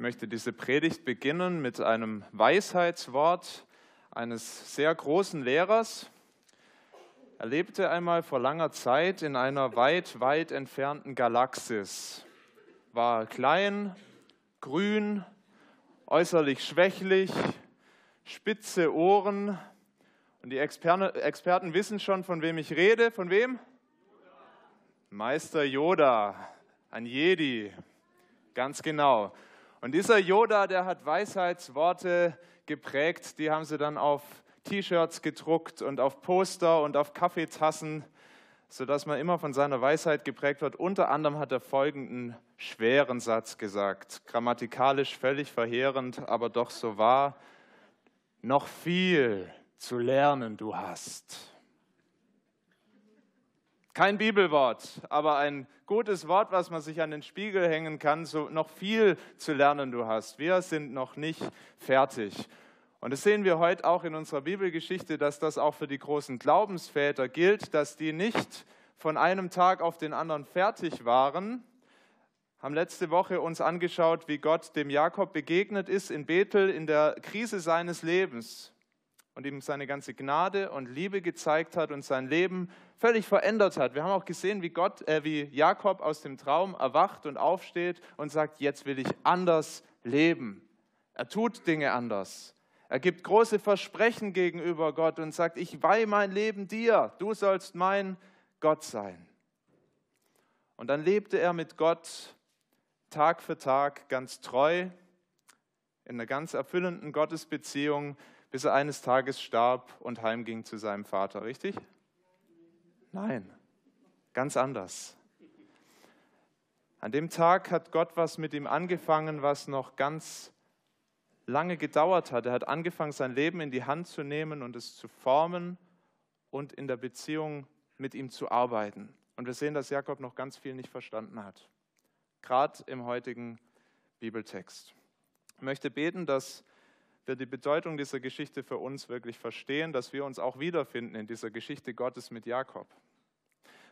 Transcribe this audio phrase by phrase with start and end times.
[0.00, 3.66] möchte diese Predigt beginnen mit einem Weisheitswort
[4.10, 6.08] eines sehr großen Lehrers.
[7.38, 12.24] Er lebte einmal vor langer Zeit in einer weit, weit entfernten Galaxis,
[12.94, 13.94] war klein,
[14.62, 15.22] grün,
[16.06, 17.30] äußerlich schwächlich,
[18.24, 19.58] spitze Ohren.
[20.42, 23.10] Und die Experten wissen schon, von wem ich rede.
[23.10, 23.58] Von wem?
[25.10, 26.48] Meister Yoda,
[26.90, 27.70] ein Jedi,
[28.54, 29.34] ganz genau.
[29.80, 34.22] Und dieser Yoda, der hat Weisheitsworte geprägt, die haben sie dann auf
[34.64, 38.04] T-Shirts gedruckt und auf Poster und auf Kaffeetassen,
[38.68, 40.76] sodass man immer von seiner Weisheit geprägt wird.
[40.76, 47.36] Unter anderem hat er folgenden schweren Satz gesagt, grammatikalisch völlig verheerend, aber doch so wahr.
[48.42, 51.49] Noch viel zu lernen du hast.
[53.92, 58.48] Kein Bibelwort, aber ein gutes Wort, was man sich an den Spiegel hängen kann, so
[58.48, 60.38] noch viel zu lernen du hast.
[60.38, 61.42] Wir sind noch nicht
[61.76, 62.32] fertig.
[63.00, 66.38] Und das sehen wir heute auch in unserer Bibelgeschichte, dass das auch für die großen
[66.38, 68.64] Glaubensväter gilt, dass die nicht
[68.96, 71.64] von einem Tag auf den anderen fertig waren.
[72.60, 77.16] Haben letzte Woche uns angeschaut, wie Gott dem Jakob begegnet ist in Bethel in der
[77.22, 78.72] Krise seines Lebens
[79.40, 83.94] und ihm seine ganze Gnade und Liebe gezeigt hat und sein Leben völlig verändert hat.
[83.94, 88.02] Wir haben auch gesehen, wie Gott, äh, wie Jakob aus dem Traum erwacht und aufsteht
[88.18, 90.60] und sagt: Jetzt will ich anders leben.
[91.14, 92.54] Er tut Dinge anders.
[92.90, 97.14] Er gibt große Versprechen gegenüber Gott und sagt: Ich weihe mein Leben dir.
[97.18, 98.18] Du sollst mein
[98.60, 99.26] Gott sein.
[100.76, 102.36] Und dann lebte er mit Gott
[103.08, 104.90] Tag für Tag ganz treu
[106.04, 108.18] in einer ganz erfüllenden Gottesbeziehung
[108.50, 111.76] bis er eines Tages starb und heimging zu seinem Vater, richtig?
[113.12, 113.50] Nein,
[114.32, 115.16] ganz anders.
[117.00, 120.52] An dem Tag hat Gott was mit ihm angefangen, was noch ganz
[121.46, 122.46] lange gedauert hat.
[122.46, 125.78] Er hat angefangen, sein Leben in die Hand zu nehmen und es zu formen
[126.50, 127.66] und in der Beziehung
[127.96, 129.14] mit ihm zu arbeiten.
[129.36, 131.68] Und wir sehen, dass Jakob noch ganz viel nicht verstanden hat,
[132.42, 133.58] gerade im heutigen
[134.18, 134.94] Bibeltext.
[135.56, 136.64] Ich möchte beten, dass
[137.26, 141.26] wir die Bedeutung dieser Geschichte für uns wirklich verstehen, dass wir uns auch wiederfinden in
[141.26, 142.86] dieser Geschichte Gottes mit Jakob.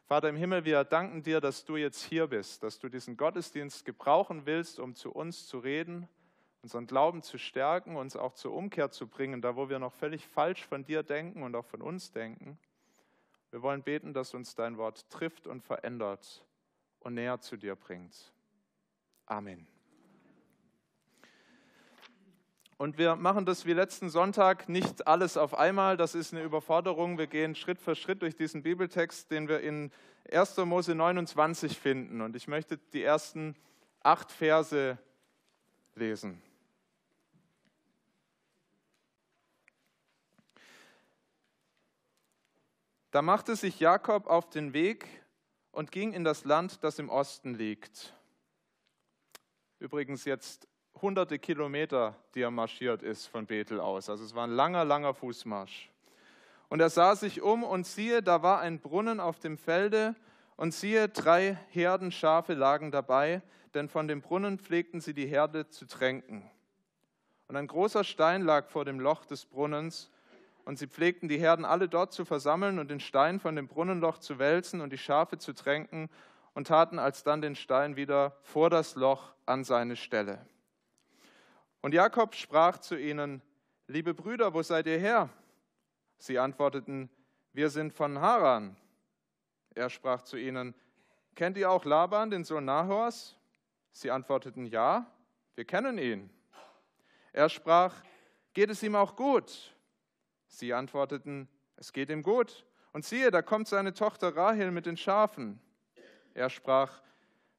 [0.07, 3.85] Vater im Himmel, wir danken dir, dass du jetzt hier bist, dass du diesen Gottesdienst
[3.85, 6.09] gebrauchen willst, um zu uns zu reden,
[6.63, 10.27] unseren Glauben zu stärken, uns auch zur Umkehr zu bringen, da wo wir noch völlig
[10.27, 12.59] falsch von dir denken und auch von uns denken.
[13.51, 16.45] Wir wollen beten, dass uns dein Wort trifft und verändert
[17.01, 18.33] und näher zu dir bringt.
[19.27, 19.67] Amen.
[22.79, 25.97] Und wir machen das wie letzten Sonntag nicht alles auf einmal.
[25.97, 27.19] Das ist eine Überforderung.
[27.19, 29.91] Wir gehen Schritt für Schritt durch diesen Bibeltext, den wir in
[30.31, 30.57] 1.
[30.59, 32.21] Mose 29 finden.
[32.21, 33.57] Und ich möchte die ersten
[34.01, 34.97] acht Verse
[35.97, 36.41] lesen.
[43.11, 45.09] Da machte sich Jakob auf den Weg
[45.73, 48.15] und ging in das Land, das im Osten liegt.
[49.81, 50.68] Übrigens jetzt
[51.03, 54.09] hunderte Kilometer, die er marschiert ist von Bethel aus.
[54.09, 55.91] Also es war ein langer, langer Fußmarsch.
[56.69, 60.15] Und er sah sich um und siehe, da war ein Brunnen auf dem Felde
[60.57, 63.43] und siehe, drei Herden Schafe lagen dabei,
[63.75, 66.51] denn von dem Brunnen pflegten sie die Herde zu tränken.
[67.49, 70.11] Und ein großer Stein lag vor dem Loch des Brunnens,
[70.69, 74.19] und sie pflegten die Herden alle dort zu versammeln und den Stein von dem Brunnenloch
[74.19, 76.11] zu wälzen und die Schafe zu tränken
[76.53, 80.45] und taten alsdann den Stein wieder vor das Loch an seine Stelle.
[81.81, 83.41] Und Jakob sprach zu ihnen,
[83.87, 85.31] liebe Brüder, wo seid ihr her?
[86.19, 87.09] Sie antworteten,
[87.53, 88.77] wir sind von Haran.
[89.75, 90.75] Er sprach zu ihnen,
[91.35, 93.37] kennt ihr auch Laban, den Sohn Nahors?
[93.93, 95.07] Sie antworteten, ja,
[95.55, 96.31] wir kennen ihn.
[97.33, 97.95] Er sprach,
[98.55, 99.73] geht es ihm auch gut?
[100.49, 102.65] Sie antworteten, es geht ihm gut.
[102.93, 105.61] Und siehe, da kommt seine Tochter Rahel mit den Schafen.
[106.35, 107.01] Er sprach,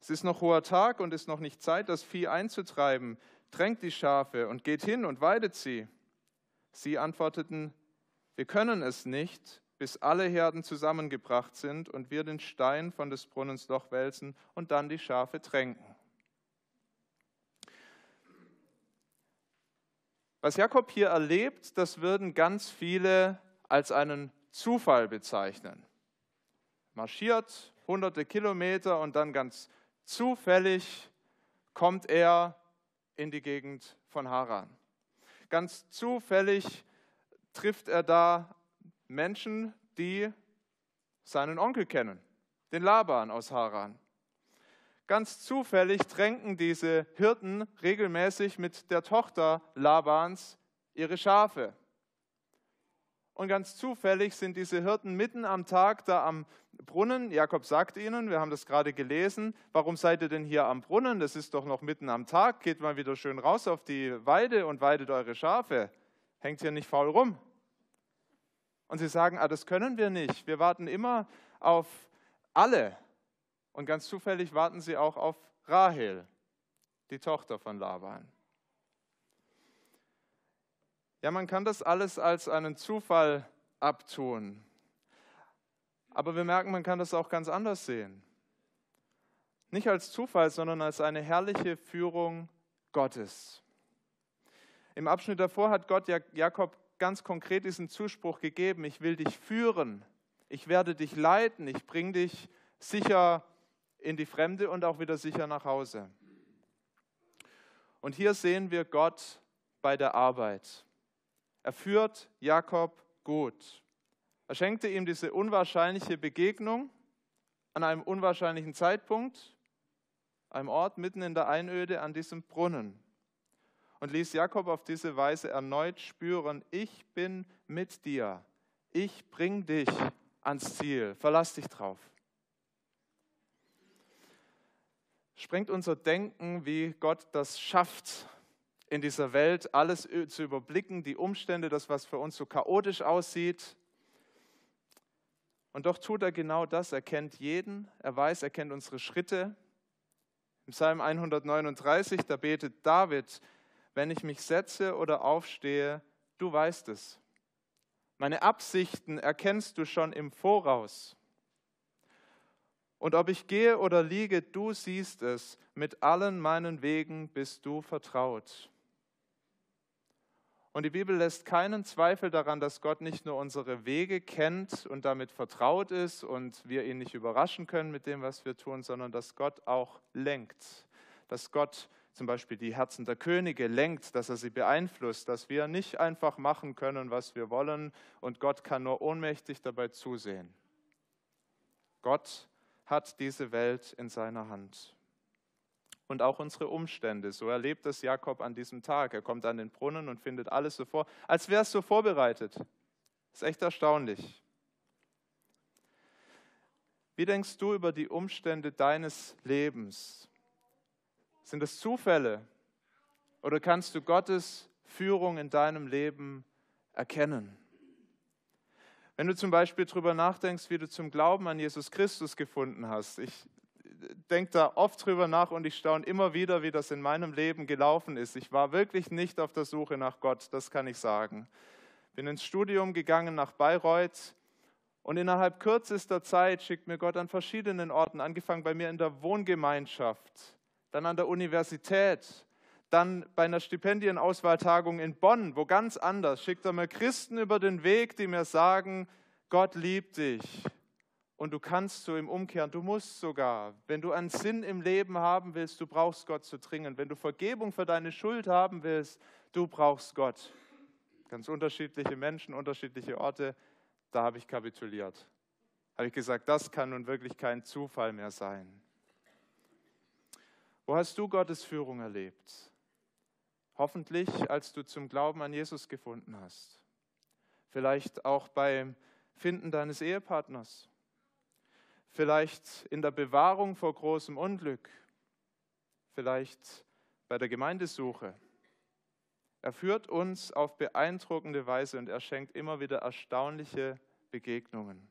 [0.02, 3.18] es ist noch hoher Tag und ist noch nicht Zeit, das Vieh einzutreiben
[3.52, 5.88] tränkt die Schafe und geht hin und weidet sie.
[6.72, 7.74] Sie antworteten,
[8.36, 13.26] wir können es nicht, bis alle Herden zusammengebracht sind und wir den Stein von des
[13.26, 15.84] Brunnens Loch wälzen und dann die Schafe tränken.
[20.42, 25.86] Was Jakob hier erlebt, das würden ganz viele als einen Zufall bezeichnen.
[26.94, 29.70] Marschiert hunderte Kilometer und dann ganz
[30.06, 31.10] zufällig
[31.74, 32.56] kommt er
[33.20, 34.70] in die Gegend von Haran.
[35.50, 36.86] Ganz zufällig
[37.52, 38.56] trifft er da
[39.10, 40.32] Menschen, die
[41.24, 42.18] seinen Onkel kennen,
[42.72, 44.00] den Laban aus Haran.
[45.06, 50.58] ganz zufällig tränken diese Hirten regelmäßig mit der Tochter Labans
[50.94, 51.74] ihre Schafe.
[53.34, 56.46] Und ganz zufällig sind diese Hirten mitten am Tag da am
[56.86, 57.32] Brunnen.
[57.32, 61.20] Jakob sagt ihnen, wir haben das gerade gelesen, warum seid ihr denn hier am Brunnen?
[61.20, 62.62] Das ist doch noch mitten am Tag.
[62.62, 65.90] Geht mal wieder schön raus auf die Weide und weidet eure Schafe.
[66.40, 67.38] Hängt hier nicht faul rum.
[68.88, 70.48] Und sie sagen, ah, das können wir nicht.
[70.48, 71.28] Wir warten immer
[71.60, 71.88] auf
[72.54, 72.98] alle.
[73.74, 75.36] Und ganz zufällig warten sie auch auf
[75.66, 76.28] Rahel,
[77.12, 78.28] die Tochter von Laban.
[81.22, 83.46] Ja, man kann das alles als einen Zufall
[83.80, 84.64] abtun.
[86.20, 88.22] Aber wir merken, man kann das auch ganz anders sehen.
[89.72, 92.50] Nicht als Zufall, sondern als eine herrliche Führung
[92.92, 93.64] Gottes.
[94.96, 100.04] Im Abschnitt davor hat Gott Jakob ganz konkret diesen Zuspruch gegeben, ich will dich führen,
[100.50, 102.50] ich werde dich leiten, ich bringe dich
[102.80, 103.46] sicher
[104.00, 106.10] in die Fremde und auch wieder sicher nach Hause.
[108.02, 109.40] Und hier sehen wir Gott
[109.82, 110.84] bei der Arbeit.
[111.64, 113.82] Er führt Jakob gut.
[114.50, 116.90] Er schenkte ihm diese unwahrscheinliche Begegnung
[117.76, 119.56] an einem unwahrscheinlichen Zeitpunkt,
[120.50, 123.00] einem Ort mitten in der Einöde an diesem Brunnen
[124.00, 128.44] und ließ Jakob auf diese Weise erneut spüren, ich bin mit dir,
[128.90, 129.88] ich bring dich
[130.42, 132.00] ans Ziel, verlass dich drauf.
[135.36, 138.28] Sprengt unser Denken, wie Gott das schafft,
[138.88, 143.76] in dieser Welt, alles zu überblicken, die Umstände, das, was für uns so chaotisch aussieht.
[145.72, 146.92] Und doch tut er genau das.
[146.92, 149.56] Er kennt jeden, er weiß, er kennt unsere Schritte.
[150.66, 153.42] Im Psalm 139, da betet David,
[153.94, 156.02] wenn ich mich setze oder aufstehe,
[156.38, 157.20] du weißt es.
[158.18, 161.16] Meine Absichten erkennst du schon im Voraus.
[162.98, 165.58] Und ob ich gehe oder liege, du siehst es.
[165.74, 168.70] Mit allen meinen Wegen bist du vertraut.
[170.72, 175.04] Und die Bibel lässt keinen Zweifel daran, dass Gott nicht nur unsere Wege kennt und
[175.04, 179.12] damit vertraut ist und wir ihn nicht überraschen können mit dem, was wir tun, sondern
[179.12, 180.86] dass Gott auch lenkt.
[181.28, 185.68] Dass Gott zum Beispiel die Herzen der Könige lenkt, dass er sie beeinflusst, dass wir
[185.68, 187.92] nicht einfach machen können, was wir wollen
[188.22, 190.54] und Gott kann nur ohnmächtig dabei zusehen.
[192.04, 192.48] Gott
[192.86, 194.96] hat diese Welt in seiner Hand
[196.10, 197.32] und auch unsere Umstände.
[197.32, 199.14] So erlebt es Jakob an diesem Tag.
[199.14, 202.56] Er kommt an den Brunnen und findet alles so vor, als wäre es so vorbereitet.
[203.32, 204.44] Ist echt erstaunlich.
[207.16, 210.28] Wie denkst du über die Umstände deines Lebens?
[211.44, 212.46] Sind es Zufälle
[213.42, 216.44] oder kannst du Gottes Führung in deinem Leben
[216.94, 217.56] erkennen?
[219.16, 223.20] Wenn du zum Beispiel darüber nachdenkst, wie du zum Glauben an Jesus Christus gefunden hast,
[223.20, 223.48] ich
[224.30, 227.68] denke da oft drüber nach und ich staune immer wieder, wie das in meinem Leben
[227.68, 228.36] gelaufen ist.
[228.36, 231.48] Ich war wirklich nicht auf der Suche nach Gott, das kann ich sagen.
[232.14, 234.36] Bin ins Studium gegangen nach Bayreuth
[235.04, 239.22] und innerhalb kürzester Zeit schickt mir Gott an verschiedenen Orten, angefangen bei mir in der
[239.22, 240.56] Wohngemeinschaft,
[240.92, 242.46] dann an der Universität,
[242.90, 247.84] dann bei einer Stipendienauswahltagung in Bonn, wo ganz anders, schickt er mir Christen über den
[247.84, 249.08] Weg, die mir sagen,
[249.50, 250.42] Gott liebt dich,
[251.40, 255.18] und du kannst so im Umkehren, du musst sogar, wenn du einen Sinn im Leben
[255.18, 256.98] haben willst, du brauchst Gott zu dringen.
[256.98, 259.22] Wenn du Vergebung für deine Schuld haben willst,
[259.54, 260.52] du brauchst Gott.
[261.30, 263.56] Ganz unterschiedliche Menschen, unterschiedliche Orte,
[264.12, 265.26] da habe ich kapituliert.
[265.98, 268.68] Habe ich gesagt, das kann nun wirklich kein Zufall mehr sein.
[270.86, 272.70] Wo hast du Gottes Führung erlebt?
[273.78, 276.82] Hoffentlich, als du zum Glauben an Jesus gefunden hast.
[277.70, 278.94] Vielleicht auch beim
[279.38, 280.89] Finden deines Ehepartners
[282.12, 284.90] vielleicht in der Bewahrung vor großem Unglück,
[286.16, 286.86] vielleicht
[287.28, 288.34] bei der Gemeindesuche.
[289.62, 294.00] Er führt uns auf beeindruckende Weise und er schenkt immer wieder erstaunliche
[294.32, 295.08] Begegnungen.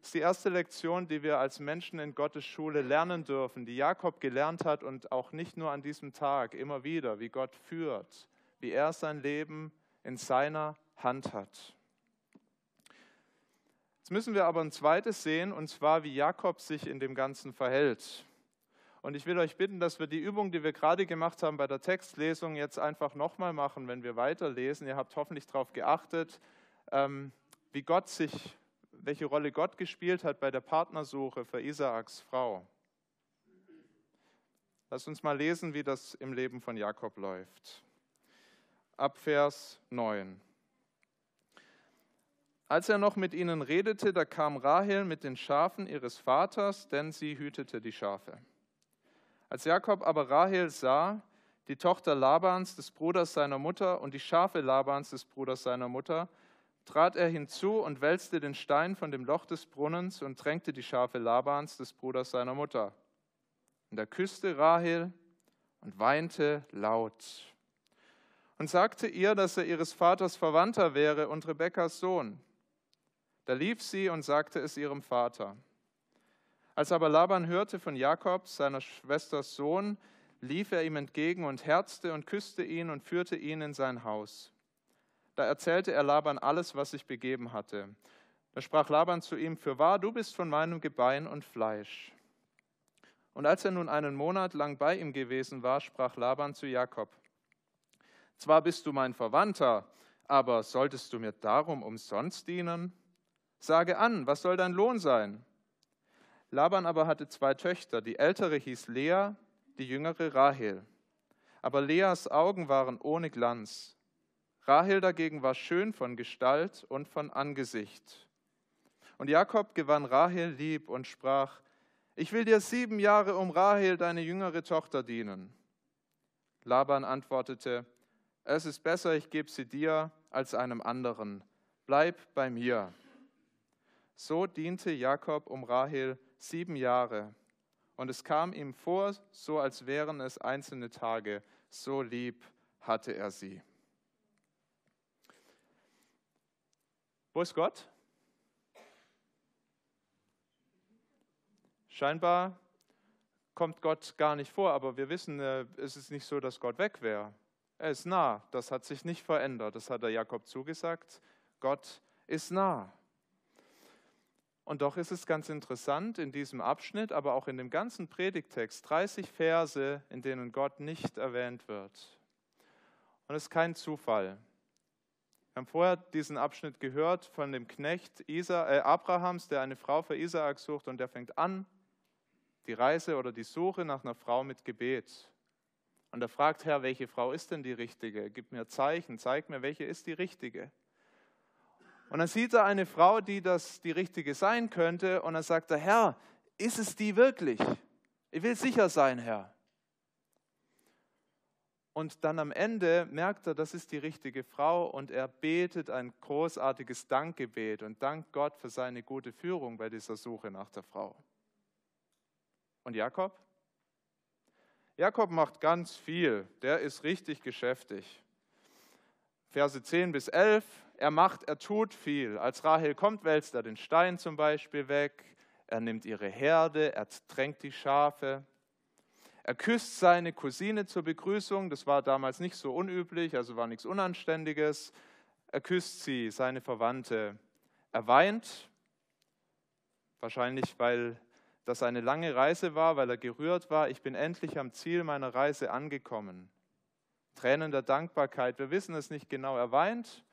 [0.00, 3.76] Das ist die erste Lektion, die wir als Menschen in Gottes Schule lernen dürfen, die
[3.76, 8.28] Jakob gelernt hat und auch nicht nur an diesem Tag, immer wieder, wie Gott führt,
[8.60, 9.72] wie er sein Leben
[10.04, 11.75] in seiner Hand hat.
[14.06, 17.52] Jetzt müssen wir aber ein zweites sehen, und zwar, wie Jakob sich in dem Ganzen
[17.52, 18.24] verhält.
[19.02, 21.66] Und ich will euch bitten, dass wir die Übung, die wir gerade gemacht haben bei
[21.66, 24.86] der Textlesung, jetzt einfach nochmal machen, wenn wir weiterlesen.
[24.86, 26.38] Ihr habt hoffentlich darauf geachtet,
[26.92, 27.32] ähm,
[27.72, 28.56] wie Gott sich,
[28.92, 32.64] welche Rolle Gott gespielt hat bei der Partnersuche für Isaaks Frau.
[34.88, 37.82] Lass uns mal lesen, wie das im Leben von Jakob läuft.
[38.96, 40.40] Ab Vers 9.
[42.68, 47.12] Als er noch mit ihnen redete, da kam Rahel mit den Schafen ihres Vaters, denn
[47.12, 48.38] sie hütete die Schafe.
[49.48, 51.22] Als Jakob aber Rahel sah,
[51.68, 56.28] die Tochter Labans, des Bruders seiner Mutter, und die Schafe Labans, des Bruders seiner Mutter,
[56.84, 60.82] trat er hinzu und wälzte den Stein von dem Loch des Brunnens und tränkte die
[60.82, 62.92] Schafe Labans, des Bruders seiner Mutter.
[63.90, 65.12] Und er küsste Rahel
[65.80, 67.54] und weinte laut
[68.58, 72.40] und sagte ihr, dass er ihres Vaters Verwandter wäre und Rebekkas Sohn.
[73.46, 75.56] Da lief sie und sagte es ihrem Vater.
[76.74, 79.96] Als aber Laban hörte von Jakob, seiner Schwesters Sohn,
[80.40, 84.52] lief er ihm entgegen und herzte und küsste ihn und führte ihn in sein Haus.
[85.36, 87.88] Da erzählte er Laban alles, was sich begeben hatte.
[88.52, 92.12] Da sprach Laban zu ihm, Fürwahr, du bist von meinem Gebein und Fleisch.
[93.32, 97.14] Und als er nun einen Monat lang bei ihm gewesen war, sprach Laban zu Jakob,
[98.38, 99.86] Zwar bist du mein Verwandter,
[100.24, 102.92] aber solltest du mir darum umsonst dienen?
[103.58, 105.44] Sage an, was soll dein Lohn sein?
[106.50, 108.00] Laban aber hatte zwei Töchter.
[108.00, 109.30] Die ältere hieß Lea,
[109.78, 110.84] die jüngere Rahel.
[111.62, 113.96] Aber Leas Augen waren ohne Glanz.
[114.62, 118.28] Rahel dagegen war schön von Gestalt und von Angesicht.
[119.18, 121.60] Und Jakob gewann Rahel lieb und sprach,
[122.14, 125.52] ich will dir sieben Jahre um Rahel, deine jüngere Tochter, dienen.
[126.64, 127.84] Laban antwortete,
[128.44, 131.42] es ist besser, ich gebe sie dir als einem anderen.
[131.86, 132.92] Bleib bei mir.
[134.16, 137.34] So diente Jakob um Rahel sieben Jahre.
[137.96, 141.42] Und es kam ihm vor, so als wären es einzelne Tage.
[141.68, 142.44] So lieb
[142.80, 143.62] hatte er sie.
[147.32, 147.86] Wo ist Gott?
[151.88, 152.58] Scheinbar
[153.54, 156.78] kommt Gott gar nicht vor, aber wir wissen, äh, es ist nicht so, dass Gott
[156.78, 157.32] weg wäre.
[157.78, 161.20] Er ist nah, das hat sich nicht verändert, das hat der Jakob zugesagt.
[161.60, 162.92] Gott ist nah.
[164.66, 168.90] Und doch ist es ganz interessant in diesem Abschnitt, aber auch in dem ganzen Predigtext,
[168.90, 172.18] 30 Verse, in denen Gott nicht erwähnt wird.
[173.28, 174.36] Und es ist kein Zufall.
[175.52, 180.02] Wir haben vorher diesen Abschnitt gehört von dem Knecht Isa, äh Abrahams, der eine Frau
[180.02, 181.64] für Isaak sucht und der fängt an,
[182.66, 185.30] die Reise oder die Suche nach einer Frau mit Gebet.
[186.10, 188.30] Und er fragt, Herr, welche Frau ist denn die richtige?
[188.30, 190.72] Gib mir Zeichen, zeig mir, welche ist die richtige.
[192.16, 195.70] Und dann sieht er eine Frau, die das die richtige sein könnte, und dann sagt
[195.70, 196.16] er, Herr,
[196.56, 197.60] ist es die wirklich?
[198.30, 199.54] Ich will sicher sein, Herr.
[201.92, 206.14] Und dann am Ende merkt er, das ist die richtige Frau und er betet ein
[206.22, 211.14] großartiges Dankgebet und dankt Gott für seine gute Führung bei dieser Suche nach der Frau.
[212.84, 213.38] Und Jakob?
[214.96, 218.22] Jakob macht ganz viel, der ist richtig geschäftig.
[219.50, 220.64] Verse 10 bis 11,
[220.98, 222.38] er macht, er tut viel.
[222.38, 225.24] Als Rahel kommt, wälzt er den Stein zum Beispiel weg,
[225.66, 228.44] er nimmt ihre Herde, er tränkt die Schafe.
[229.42, 233.84] Er küsst seine Cousine zur Begrüßung, das war damals nicht so unüblich, also war nichts
[233.84, 234.92] Unanständiges.
[235.52, 237.38] Er küsst sie, seine Verwandte.
[237.92, 238.68] Er weint,
[240.20, 241.20] wahrscheinlich weil
[241.64, 243.88] das eine lange Reise war, weil er gerührt war.
[243.88, 246.48] Ich bin endlich am Ziel meiner Reise angekommen.
[247.34, 249.56] Tränen der Dankbarkeit, wir wissen es nicht genau.
[249.56, 250.24] Er weint,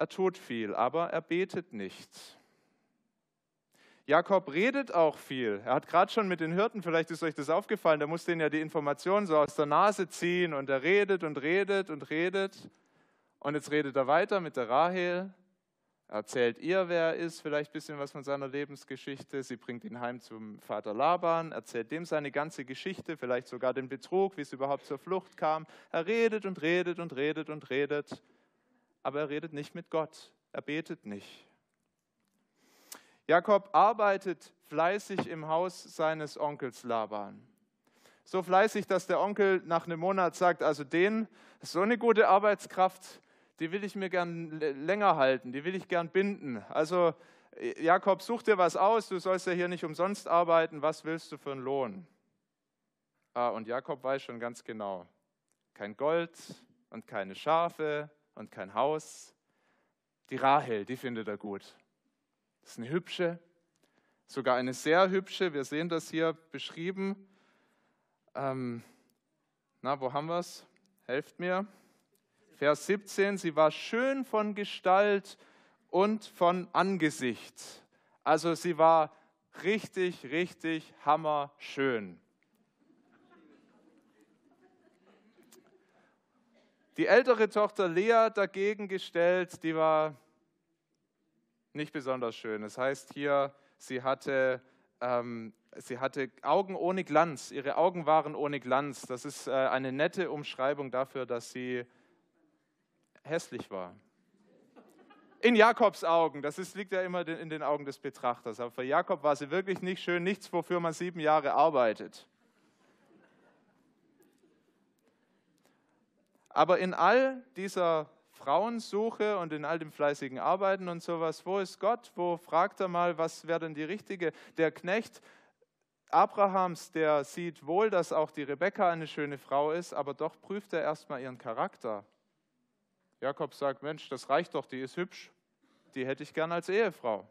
[0.00, 2.08] er tut viel, aber er betet nicht.
[4.06, 5.60] Jakob redet auch viel.
[5.66, 8.40] Er hat gerade schon mit den Hirten, vielleicht ist euch das aufgefallen, der muss denen
[8.40, 12.70] ja die Informationen so aus der Nase ziehen und er redet und redet und redet.
[13.40, 15.34] Und jetzt redet er weiter mit der Rahel.
[16.08, 19.42] Er erzählt ihr, wer er ist, vielleicht ein bisschen was von seiner Lebensgeschichte.
[19.42, 23.90] Sie bringt ihn heim zum Vater Laban, erzählt dem seine ganze Geschichte, vielleicht sogar den
[23.90, 25.66] Betrug, wie es überhaupt zur Flucht kam.
[25.92, 28.22] Er redet und redet und redet und redet
[29.02, 30.32] aber er redet nicht mit Gott.
[30.52, 31.46] Er betet nicht.
[33.26, 37.46] Jakob arbeitet fleißig im Haus seines Onkels Laban.
[38.24, 41.28] So fleißig, dass der Onkel nach einem Monat sagt, also den,
[41.60, 43.20] so eine gute Arbeitskraft,
[43.58, 46.64] die will ich mir gern länger halten, die will ich gern binden.
[46.68, 47.14] Also
[47.78, 51.38] Jakob, such dir was aus, du sollst ja hier nicht umsonst arbeiten, was willst du
[51.38, 52.06] für einen Lohn?
[53.34, 55.06] Ah, und Jakob weiß schon ganz genau,
[55.74, 56.36] kein Gold
[56.90, 59.34] und keine Schafe und kein Haus.
[60.30, 61.76] Die Rahel, die findet er gut.
[62.62, 63.38] Das ist eine hübsche,
[64.26, 65.52] sogar eine sehr hübsche.
[65.52, 67.28] Wir sehen das hier beschrieben.
[68.34, 68.82] Ähm,
[69.82, 70.66] na, wo haben wir es?
[71.04, 71.66] Helft mir.
[72.52, 75.36] Vers 17, sie war schön von Gestalt
[75.90, 77.84] und von Angesicht.
[78.24, 79.14] Also sie war
[79.64, 82.18] richtig, richtig hammerschön.
[87.00, 90.14] Die ältere Tochter Lea dagegen gestellt, die war
[91.72, 92.60] nicht besonders schön.
[92.60, 94.60] Das heißt hier, sie hatte,
[95.00, 97.52] ähm, sie hatte Augen ohne Glanz.
[97.52, 99.00] Ihre Augen waren ohne Glanz.
[99.06, 101.86] Das ist äh, eine nette Umschreibung dafür, dass sie
[103.22, 103.96] hässlich war.
[105.40, 108.60] In Jakobs Augen, das ist, liegt ja immer in den Augen des Betrachters.
[108.60, 112.28] Aber für Jakob war sie wirklich nicht schön, nichts, wofür man sieben Jahre arbeitet.
[116.50, 121.78] Aber in all dieser Frauensuche und in all dem fleißigen Arbeiten und sowas, wo ist
[121.78, 122.10] Gott?
[122.14, 124.32] Wo fragt er mal, was wäre denn die richtige?
[124.56, 125.20] Der Knecht
[126.10, 130.72] Abrahams, der sieht wohl, dass auch die Rebekka eine schöne Frau ist, aber doch prüft
[130.72, 132.04] er erstmal ihren Charakter.
[133.20, 135.30] Jakob sagt, Mensch, das reicht doch, die ist hübsch,
[135.94, 137.28] die hätte ich gern als Ehefrau.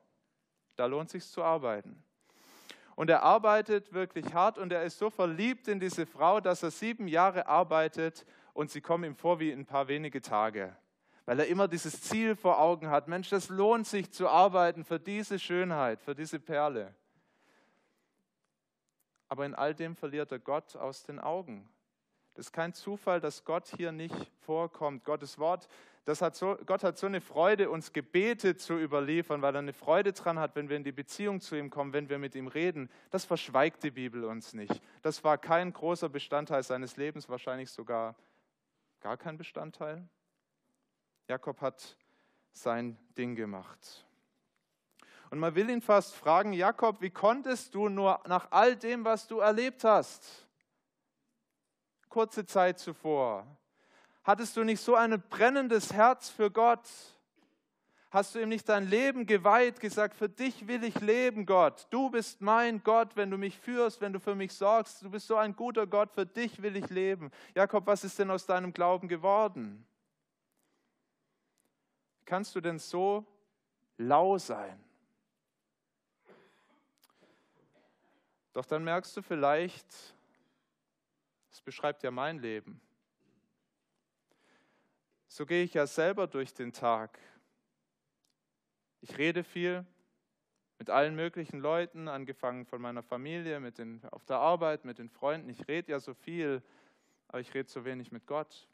[0.78, 2.02] Da lohnt sich zu arbeiten.
[2.96, 6.72] Und er arbeitet wirklich hart und er ist so verliebt in diese Frau, dass er
[6.72, 10.76] sieben Jahre arbeitet und sie kommen ihm vor wie ein paar wenige Tage.
[11.26, 13.08] Weil er immer dieses Ziel vor Augen hat.
[13.08, 16.96] Mensch, das lohnt sich zu arbeiten für diese Schönheit, für diese Perle.
[19.28, 21.70] Aber in all dem verliert er Gott aus den Augen.
[22.34, 25.04] Das ist kein Zufall, dass Gott hier nicht vorkommt.
[25.04, 25.68] Gottes Wort,
[26.06, 29.74] das hat so, Gott hat so eine Freude, uns Gebete zu überliefern, weil er eine
[29.74, 32.48] Freude dran hat, wenn wir in die Beziehung zu ihm kommen, wenn wir mit ihm
[32.48, 32.90] reden.
[33.12, 34.82] Das verschweigt die Bibel uns nicht.
[35.04, 38.16] Das war kein großer Bestandteil seines Lebens, wahrscheinlich sogar
[39.02, 40.08] gar kein Bestandteil.
[41.28, 41.98] Jakob hat
[42.52, 44.06] sein Ding gemacht.
[45.30, 49.28] Und man will ihn fast fragen, Jakob, wie konntest du nur nach all dem, was
[49.28, 50.48] du erlebt hast,
[52.10, 53.46] kurze Zeit zuvor.
[54.24, 56.88] Hattest du nicht so ein brennendes Herz für Gott?
[58.12, 61.86] Hast du ihm nicht dein Leben geweiht, gesagt, für dich will ich leben, Gott.
[61.92, 65.04] Du bist mein Gott, wenn du mich führst, wenn du für mich sorgst.
[65.04, 67.30] Du bist so ein guter Gott, für dich will ich leben.
[67.54, 69.86] Jakob, was ist denn aus deinem Glauben geworden?
[72.26, 73.26] Kannst du denn so
[73.98, 74.84] lau sein?
[78.54, 79.86] Doch dann merkst du vielleicht,
[81.52, 82.82] das beschreibt ja mein Leben.
[85.28, 87.20] So gehe ich ja selber durch den Tag.
[89.02, 89.86] Ich rede viel
[90.78, 95.10] mit allen möglichen Leuten, angefangen von meiner Familie, mit den, auf der Arbeit, mit den
[95.10, 95.50] Freunden.
[95.50, 96.64] Ich rede ja so viel,
[97.28, 98.68] aber ich rede so wenig mit Gott.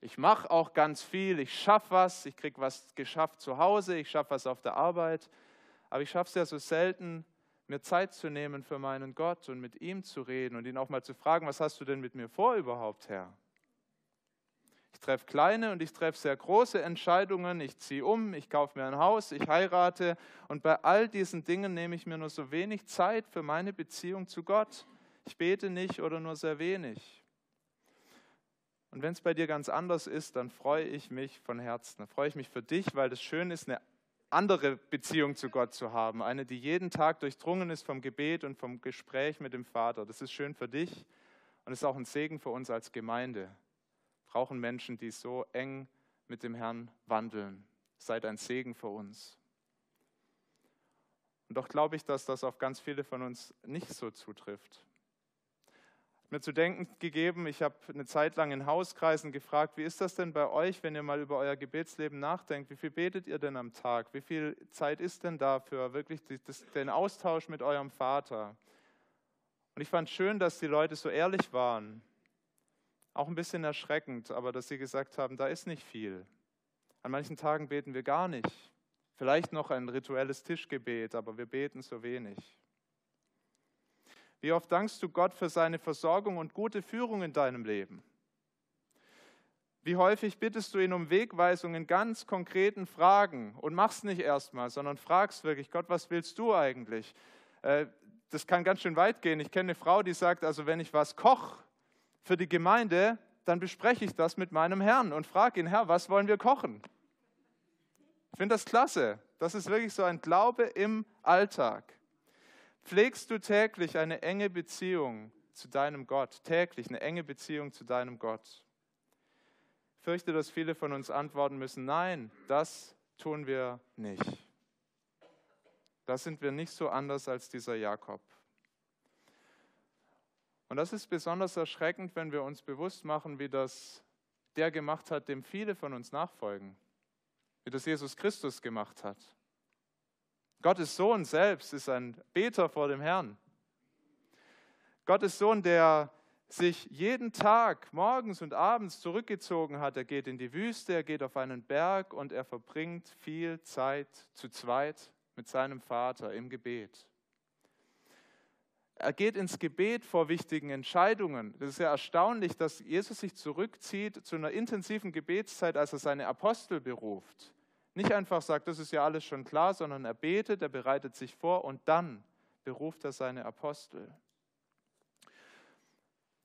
[0.00, 4.08] Ich mache auch ganz viel, ich schaffe was, ich kriege was geschafft zu Hause, ich
[4.08, 5.28] schaffe was auf der Arbeit,
[5.90, 7.24] aber ich schaffe es ja so selten,
[7.66, 10.88] mir Zeit zu nehmen für meinen Gott und mit ihm zu reden und ihn auch
[10.88, 13.32] mal zu fragen, was hast du denn mit mir vor überhaupt, Herr?
[14.96, 17.60] Ich treffe kleine und ich treffe sehr große Entscheidungen.
[17.60, 20.16] Ich ziehe um, ich kaufe mir ein Haus, ich heirate.
[20.48, 24.26] Und bei all diesen Dingen nehme ich mir nur so wenig Zeit für meine Beziehung
[24.26, 24.86] zu Gott.
[25.26, 27.22] Ich bete nicht oder nur sehr wenig.
[28.90, 31.96] Und wenn es bei dir ganz anders ist, dann freue ich mich von Herzen.
[31.98, 33.82] Dann freue ich mich für dich, weil das schön ist, eine
[34.30, 36.22] andere Beziehung zu Gott zu haben.
[36.22, 40.06] Eine, die jeden Tag durchdrungen ist vom Gebet und vom Gespräch mit dem Vater.
[40.06, 41.04] Das ist schön für dich
[41.66, 43.54] und ist auch ein Segen für uns als Gemeinde.
[44.26, 45.88] Brauchen Menschen, die so eng
[46.28, 47.66] mit dem Herrn wandeln.
[47.98, 49.38] Seid ein Segen für uns.
[51.48, 54.84] Und doch glaube ich, dass das auf ganz viele von uns nicht so zutrifft
[56.30, 57.46] mir zu denken gegeben.
[57.46, 60.94] Ich habe eine Zeit lang in Hauskreisen gefragt, wie ist das denn bei euch, wenn
[60.94, 62.70] ihr mal über euer Gebetsleben nachdenkt?
[62.70, 64.12] Wie viel betet ihr denn am Tag?
[64.12, 66.20] Wie viel Zeit ist denn dafür wirklich
[66.74, 68.56] den Austausch mit eurem Vater?
[69.74, 72.02] Und ich fand schön, dass die Leute so ehrlich waren.
[73.16, 76.26] Auch ein bisschen erschreckend, aber dass sie gesagt haben, da ist nicht viel.
[77.02, 78.46] An manchen Tagen beten wir gar nicht.
[79.14, 82.36] Vielleicht noch ein rituelles Tischgebet, aber wir beten so wenig.
[84.42, 88.02] Wie oft dankst du Gott für seine Versorgung und gute Führung in deinem Leben?
[89.80, 94.68] Wie häufig bittest du ihn um Wegweisung in ganz konkreten Fragen und machst nicht erstmal,
[94.68, 97.14] sondern fragst wirklich, Gott, was willst du eigentlich?
[97.62, 97.86] Äh,
[98.28, 99.40] das kann ganz schön weit gehen.
[99.40, 101.64] Ich kenne eine Frau, die sagt, also wenn ich was koche
[102.26, 106.10] für die Gemeinde, dann bespreche ich das mit meinem Herrn und frage ihn, Herr, was
[106.10, 106.82] wollen wir kochen?
[108.32, 109.20] Ich finde das klasse.
[109.38, 111.96] Das ist wirklich so ein Glaube im Alltag.
[112.84, 116.42] Pflegst du täglich eine enge Beziehung zu deinem Gott?
[116.42, 118.64] Täglich eine enge Beziehung zu deinem Gott?
[119.98, 124.24] Ich fürchte, dass viele von uns antworten müssen, nein, das tun wir nicht.
[126.06, 128.20] Da sind wir nicht so anders als dieser Jakob.
[130.68, 134.02] Und das ist besonders erschreckend, wenn wir uns bewusst machen, wie das
[134.56, 136.76] der gemacht hat, dem viele von uns nachfolgen,
[137.64, 139.18] wie das Jesus Christus gemacht hat.
[140.62, 143.36] Gottes Sohn selbst ist ein Beter vor dem Herrn.
[145.04, 146.10] Gottes Sohn, der
[146.48, 149.96] sich jeden Tag morgens und abends zurückgezogen hat.
[149.96, 154.08] Er geht in die Wüste, er geht auf einen Berg und er verbringt viel Zeit
[154.32, 157.08] zu zweit mit seinem Vater im Gebet.
[158.98, 161.54] Er geht ins Gebet vor wichtigen Entscheidungen.
[161.58, 166.26] Das ist ja erstaunlich, dass Jesus sich zurückzieht zu einer intensiven Gebetszeit, als er seine
[166.26, 167.52] Apostel beruft.
[167.94, 171.34] Nicht einfach sagt, das ist ja alles schon klar, sondern er betet, er bereitet sich
[171.34, 172.24] vor und dann
[172.64, 174.10] beruft er seine Apostel.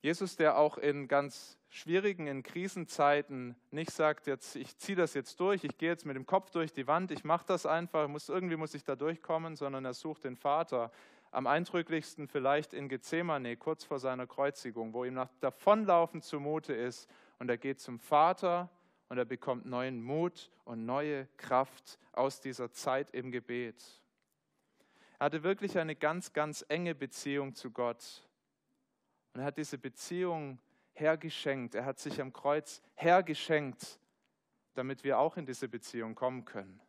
[0.02, 5.40] Jesus, der auch in ganz schwierigen, in Krisenzeiten nicht sagt, jetzt, ich ziehe das jetzt
[5.40, 8.28] durch, ich gehe jetzt mit dem Kopf durch die Wand, ich mache das einfach, muss,
[8.28, 10.92] irgendwie muss ich da durchkommen, sondern er sucht den Vater.
[11.32, 17.10] Am eindrücklichsten vielleicht in Gethsemane, kurz vor seiner Kreuzigung, wo ihm nach Davonlaufen zumute ist
[17.40, 18.70] und er geht zum Vater
[19.08, 24.02] und er bekommt neuen Mut und neue Kraft aus dieser Zeit im Gebet.
[25.20, 28.28] Er hatte wirklich eine ganz, ganz enge Beziehung zu Gott.
[29.34, 30.60] Und er hat diese Beziehung
[30.94, 31.76] hergeschenkt.
[31.76, 34.00] Er hat sich am Kreuz hergeschenkt,
[34.74, 36.82] damit wir auch in diese Beziehung kommen können.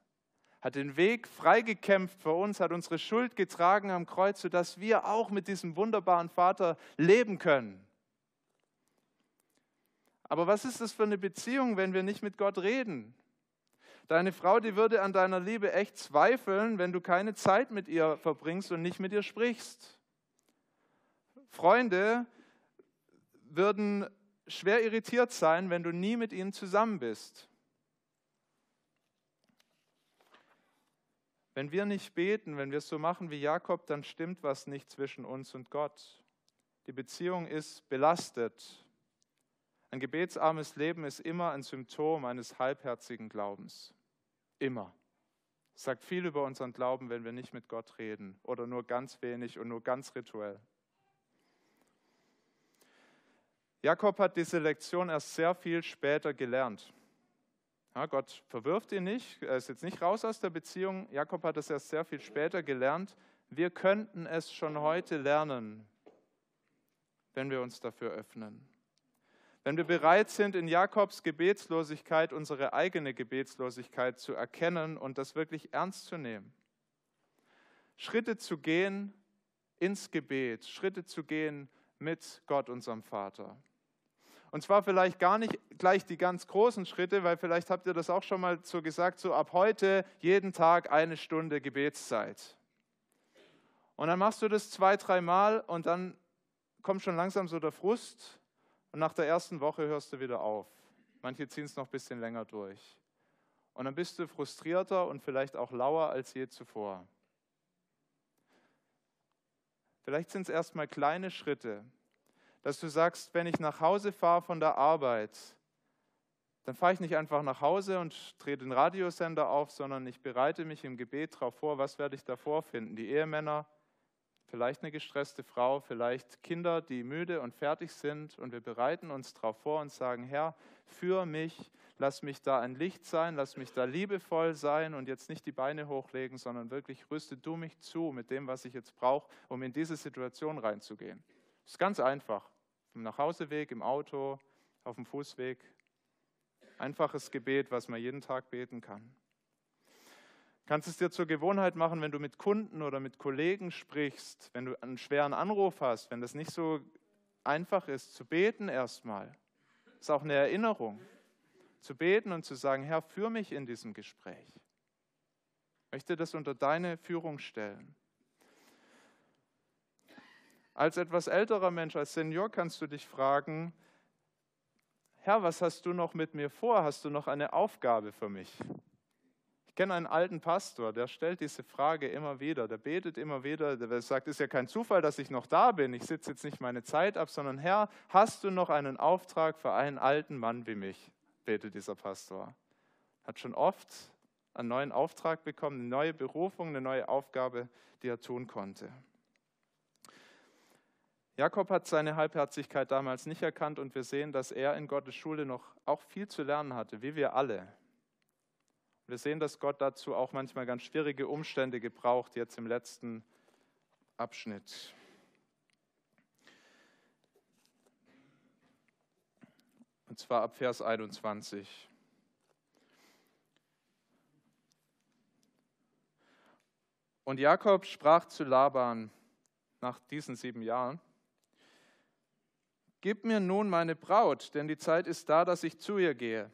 [0.63, 5.31] Hat den Weg freigekämpft für uns, hat unsere Schuld getragen am Kreuz, sodass wir auch
[5.31, 7.85] mit diesem wunderbaren Vater leben können.
[10.23, 13.13] Aber was ist das für eine Beziehung, wenn wir nicht mit Gott reden?
[14.09, 18.17] Deine Frau, die würde an deiner Liebe echt zweifeln, wenn du keine Zeit mit ihr
[18.19, 19.99] verbringst und nicht mit ihr sprichst.
[21.51, 22.25] Freunde
[23.51, 24.07] würden
[24.47, 27.49] schwer irritiert sein, wenn du nie mit ihnen zusammen bist.
[31.55, 34.91] Wenn wir nicht beten, wenn wir es so machen wie Jakob, dann stimmt was nicht
[34.91, 36.23] zwischen uns und Gott.
[36.87, 38.87] Die Beziehung ist belastet.
[39.91, 43.95] Ein gebetsarmes Leben ist immer ein Symptom eines halbherzigen Glaubens.
[44.59, 44.95] Immer.
[45.75, 49.21] Es sagt viel über unseren Glauben, wenn wir nicht mit Gott reden oder nur ganz
[49.21, 50.59] wenig und nur ganz rituell.
[53.83, 56.95] Jakob hat diese Lektion erst sehr viel später gelernt.
[57.95, 61.07] Ja, Gott verwirft ihn nicht, er ist jetzt nicht raus aus der Beziehung.
[61.13, 63.15] Jakob hat es erst sehr viel später gelernt.
[63.51, 65.87] Wir könnten es schon heute lernen,
[67.35, 68.67] wenn wir uns dafür öffnen.
[69.63, 75.73] Wenn wir bereit sind, in Jakobs Gebetslosigkeit unsere eigene Gebetslosigkeit zu erkennen und das wirklich
[75.75, 76.53] ernst zu nehmen.
[77.97, 79.13] Schritte zu gehen
[79.79, 83.63] ins Gebet, Schritte zu gehen mit Gott, unserem Vater.
[84.53, 88.11] Und zwar vielleicht gar nicht gleich die ganz großen Schritte, weil vielleicht habt ihr das
[88.11, 92.59] auch schon mal so gesagt, so ab heute jeden Tag eine Stunde Gebetszeit.
[93.97, 96.19] Und dann machst du das zwei, dreimal und dann
[96.83, 98.39] kommt schon langsam so der Frust
[98.91, 100.67] und nach der ersten Woche hörst du wieder auf.
[101.23, 102.99] Manche ziehen es noch ein bisschen länger durch.
[103.73, 107.07] Und dann bist du frustrierter und vielleicht auch lauer als je zuvor.
[110.05, 111.83] Vielleicht sind es erstmal kleine Schritte,
[112.63, 115.39] dass du sagst, wenn ich nach Hause fahre von der Arbeit,
[116.65, 120.65] dann fahre ich nicht einfach nach Hause und drehe den Radiosender auf, sondern ich bereite
[120.65, 122.95] mich im Gebet darauf vor, was werde ich da vorfinden.
[122.95, 123.67] Die Ehemänner,
[124.45, 129.35] vielleicht eine gestresste Frau, vielleicht Kinder, die müde und fertig sind und wir bereiten uns
[129.35, 133.73] darauf vor und sagen, Herr, für mich, lass mich da ein Licht sein, lass mich
[133.73, 138.13] da liebevoll sein und jetzt nicht die Beine hochlegen, sondern wirklich rüste du mich zu
[138.13, 141.25] mit dem, was ich jetzt brauche, um in diese Situation reinzugehen.
[141.65, 142.49] Das ist ganz einfach.
[142.95, 144.39] Im Nachhauseweg, im Auto,
[144.85, 145.59] auf dem Fußweg.
[146.79, 149.15] Einfaches Gebet, was man jeden Tag beten kann.
[150.67, 154.65] Kannst es dir zur Gewohnheit machen, wenn du mit Kunden oder mit Kollegen sprichst, wenn
[154.65, 156.81] du einen schweren Anruf hast, wenn das nicht so
[157.45, 159.33] einfach ist, zu beten erstmal.
[160.01, 161.01] Ist auch eine Erinnerung.
[161.81, 164.49] Zu beten und zu sagen, Herr, führ mich in diesem Gespräch.
[165.87, 167.95] Ich möchte das unter deine Führung stellen.
[170.75, 173.73] Als etwas älterer Mensch, als Senior kannst du dich fragen,
[175.17, 176.83] Herr, was hast du noch mit mir vor?
[176.83, 178.53] Hast du noch eine Aufgabe für mich?
[179.67, 183.77] Ich kenne einen alten Pastor, der stellt diese Frage immer wieder, der betet immer wieder,
[183.77, 186.61] der sagt, ist ja kein Zufall, dass ich noch da bin, ich sitze jetzt nicht
[186.61, 190.75] meine Zeit ab, sondern Herr, hast du noch einen Auftrag für einen alten Mann wie
[190.75, 191.11] mich?
[191.45, 192.55] betet dieser Pastor.
[193.25, 193.89] Hat schon oft
[194.55, 197.69] einen neuen Auftrag bekommen, eine neue Berufung, eine neue Aufgabe,
[198.03, 198.93] die er tun konnte.
[201.37, 205.47] Jakob hat seine Halbherzigkeit damals nicht erkannt und wir sehen, dass er in Gottes Schule
[205.47, 207.73] noch auch viel zu lernen hatte, wie wir alle.
[209.07, 213.25] Wir sehen, dass Gott dazu auch manchmal ganz schwierige Umstände gebraucht, jetzt im letzten
[214.17, 214.95] Abschnitt.
[220.09, 221.89] Und zwar ab Vers 21.
[227.25, 229.11] Und Jakob sprach zu Laban
[229.81, 231.01] nach diesen sieben Jahren,
[233.03, 236.51] Gib mir nun meine Braut, denn die Zeit ist da, dass ich zu ihr gehe.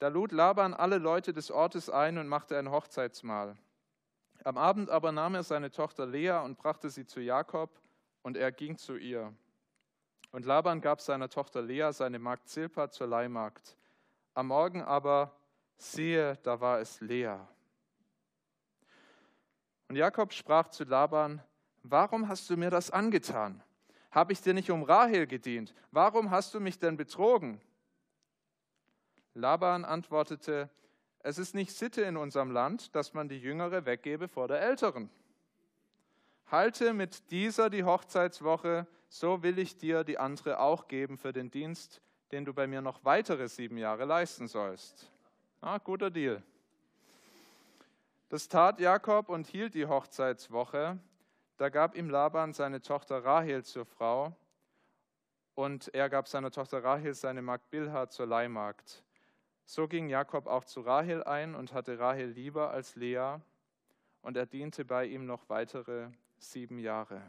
[0.00, 3.56] Da lud Laban alle Leute des Ortes ein und machte ein Hochzeitsmahl.
[4.42, 7.70] Am Abend aber nahm er seine Tochter Lea und brachte sie zu Jakob,
[8.22, 9.32] und er ging zu ihr.
[10.32, 13.76] Und Laban gab seiner Tochter Lea seine Magd Zilpa zur Leihmagd.
[14.34, 15.30] Am Morgen aber,
[15.76, 17.36] siehe, da war es Lea.
[19.88, 21.40] Und Jakob sprach zu Laban,
[21.84, 23.62] warum hast du mir das angetan?
[24.14, 25.74] Habe ich dir nicht um Rahel gedient?
[25.90, 27.60] Warum hast du mich denn betrogen?
[29.34, 30.70] Laban antwortete,
[31.18, 35.10] es ist nicht Sitte in unserem Land, dass man die Jüngere weggebe vor der Älteren.
[36.46, 41.50] Halte mit dieser die Hochzeitswoche, so will ich dir die andere auch geben für den
[41.50, 42.00] Dienst,
[42.30, 45.10] den du bei mir noch weitere sieben Jahre leisten sollst.
[45.60, 46.40] Ah, guter Deal.
[48.28, 51.00] Das tat Jakob und hielt die Hochzeitswoche.
[51.56, 54.34] Da gab ihm Laban seine Tochter Rahel zur Frau
[55.54, 59.04] und er gab seiner Tochter Rahel seine Magd Bilha zur Leihmagd.
[59.64, 63.36] So ging Jakob auch zu Rahel ein und hatte Rahel lieber als Lea
[64.20, 67.22] und er diente bei ihm noch weitere sieben Jahre.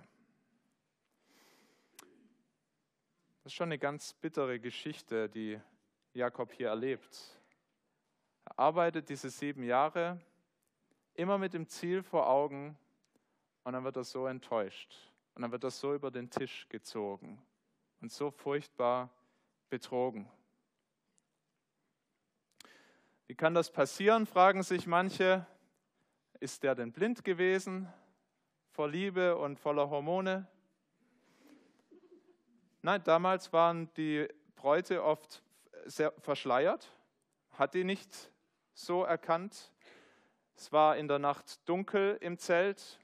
[3.44, 5.62] Das ist schon eine ganz bittere Geschichte, die
[6.14, 7.40] Jakob hier erlebt.
[8.46, 10.20] Er arbeitet diese sieben Jahre
[11.14, 12.76] immer mit dem Ziel vor Augen
[13.66, 14.96] und dann wird er so enttäuscht
[15.34, 17.42] und dann wird er so über den Tisch gezogen
[18.00, 19.10] und so furchtbar
[19.70, 20.30] betrogen.
[23.28, 25.46] Wie kann das passieren, fragen sich manche.
[26.40, 27.92] Ist der denn blind gewesen
[28.70, 30.48] vor Liebe und voller Hormone?
[32.84, 35.42] Nein, damals waren die Bräute oft
[35.86, 36.88] sehr verschleiert,
[37.54, 38.32] hat die nicht
[38.76, 39.72] so erkannt.
[40.56, 43.00] Es war in der Nacht dunkel im Zelt.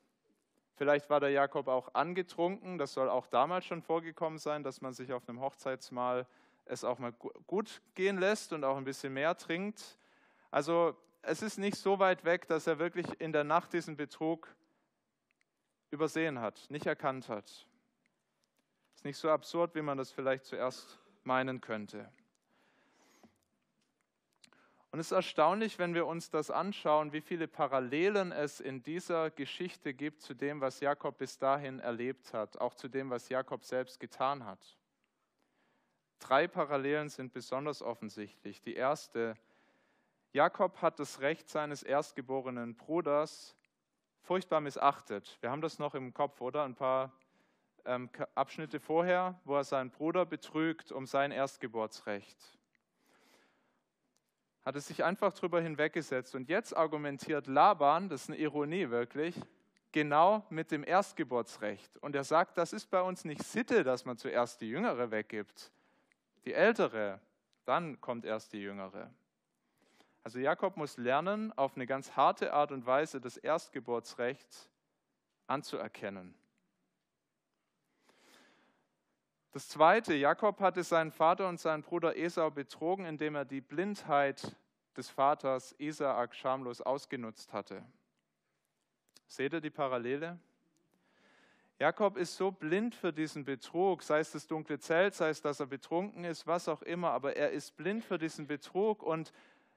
[0.82, 2.80] Vielleicht war der Jakob auch angetrunken.
[2.80, 6.26] Das soll auch damals schon vorgekommen sein, dass man sich auf einem Hochzeitsmahl
[6.65, 7.12] es auch mal
[7.46, 10.00] gut gehen lässt und auch ein bisschen mehr trinkt.
[10.50, 14.48] Also es ist nicht so weit weg, dass er wirklich in der Nacht diesen Betrug
[15.91, 17.67] übersehen hat, nicht erkannt hat.
[18.96, 22.12] Ist nicht so absurd, wie man das vielleicht zuerst meinen könnte.
[24.91, 29.32] Und es ist erstaunlich, wenn wir uns das anschauen, wie viele Parallelen es in dieser
[29.32, 33.63] Geschichte gibt zu dem, was Jakob bis dahin erlebt hat, auch zu dem, was Jakob
[33.63, 34.77] selbst getan hat.
[36.19, 38.62] Drei Parallelen sind besonders offensichtlich.
[38.62, 39.36] Die erste,
[40.34, 43.56] Jakob hat das Recht seines erstgeborenen Bruders
[44.19, 45.38] furchtbar missachtet.
[45.39, 46.63] Wir haben das noch im Kopf, oder?
[46.63, 47.13] Ein paar
[47.86, 52.61] ähm, Abschnitte vorher, wo er seinen Bruder betrügt um sein Erstgeburtsrecht.
[54.63, 56.36] Hat es sich einfach drüber hinweggesetzt.
[56.36, 59.36] Und jetzt argumentiert Laban, das ist eine Ironie wirklich,
[59.91, 61.97] genau mit dem Erstgeburtsrecht.
[61.97, 65.71] Und er sagt, das ist bei uns nicht Sitte, dass man zuerst die Jüngere weggibt.
[66.45, 67.19] Die Ältere,
[67.65, 69.10] dann kommt erst die Jüngere.
[70.24, 74.69] Also Jakob muss lernen, auf eine ganz harte Art und Weise das Erstgeburtsrecht
[75.47, 76.36] anzuerkennen.
[79.52, 84.56] Das zweite, Jakob hatte seinen Vater und seinen Bruder Esau betrogen, indem er die Blindheit
[84.96, 87.84] des Vaters Isaak schamlos ausgenutzt hatte.
[89.28, 90.40] Seht ihr die Parallele?
[91.80, 95.60] Jakob ist so blind für diesen Betrug, sei es das dunkle Zelt, sei es, dass
[95.60, 99.34] er betrunken ist, was auch immer, aber er ist blind für diesen Betrug und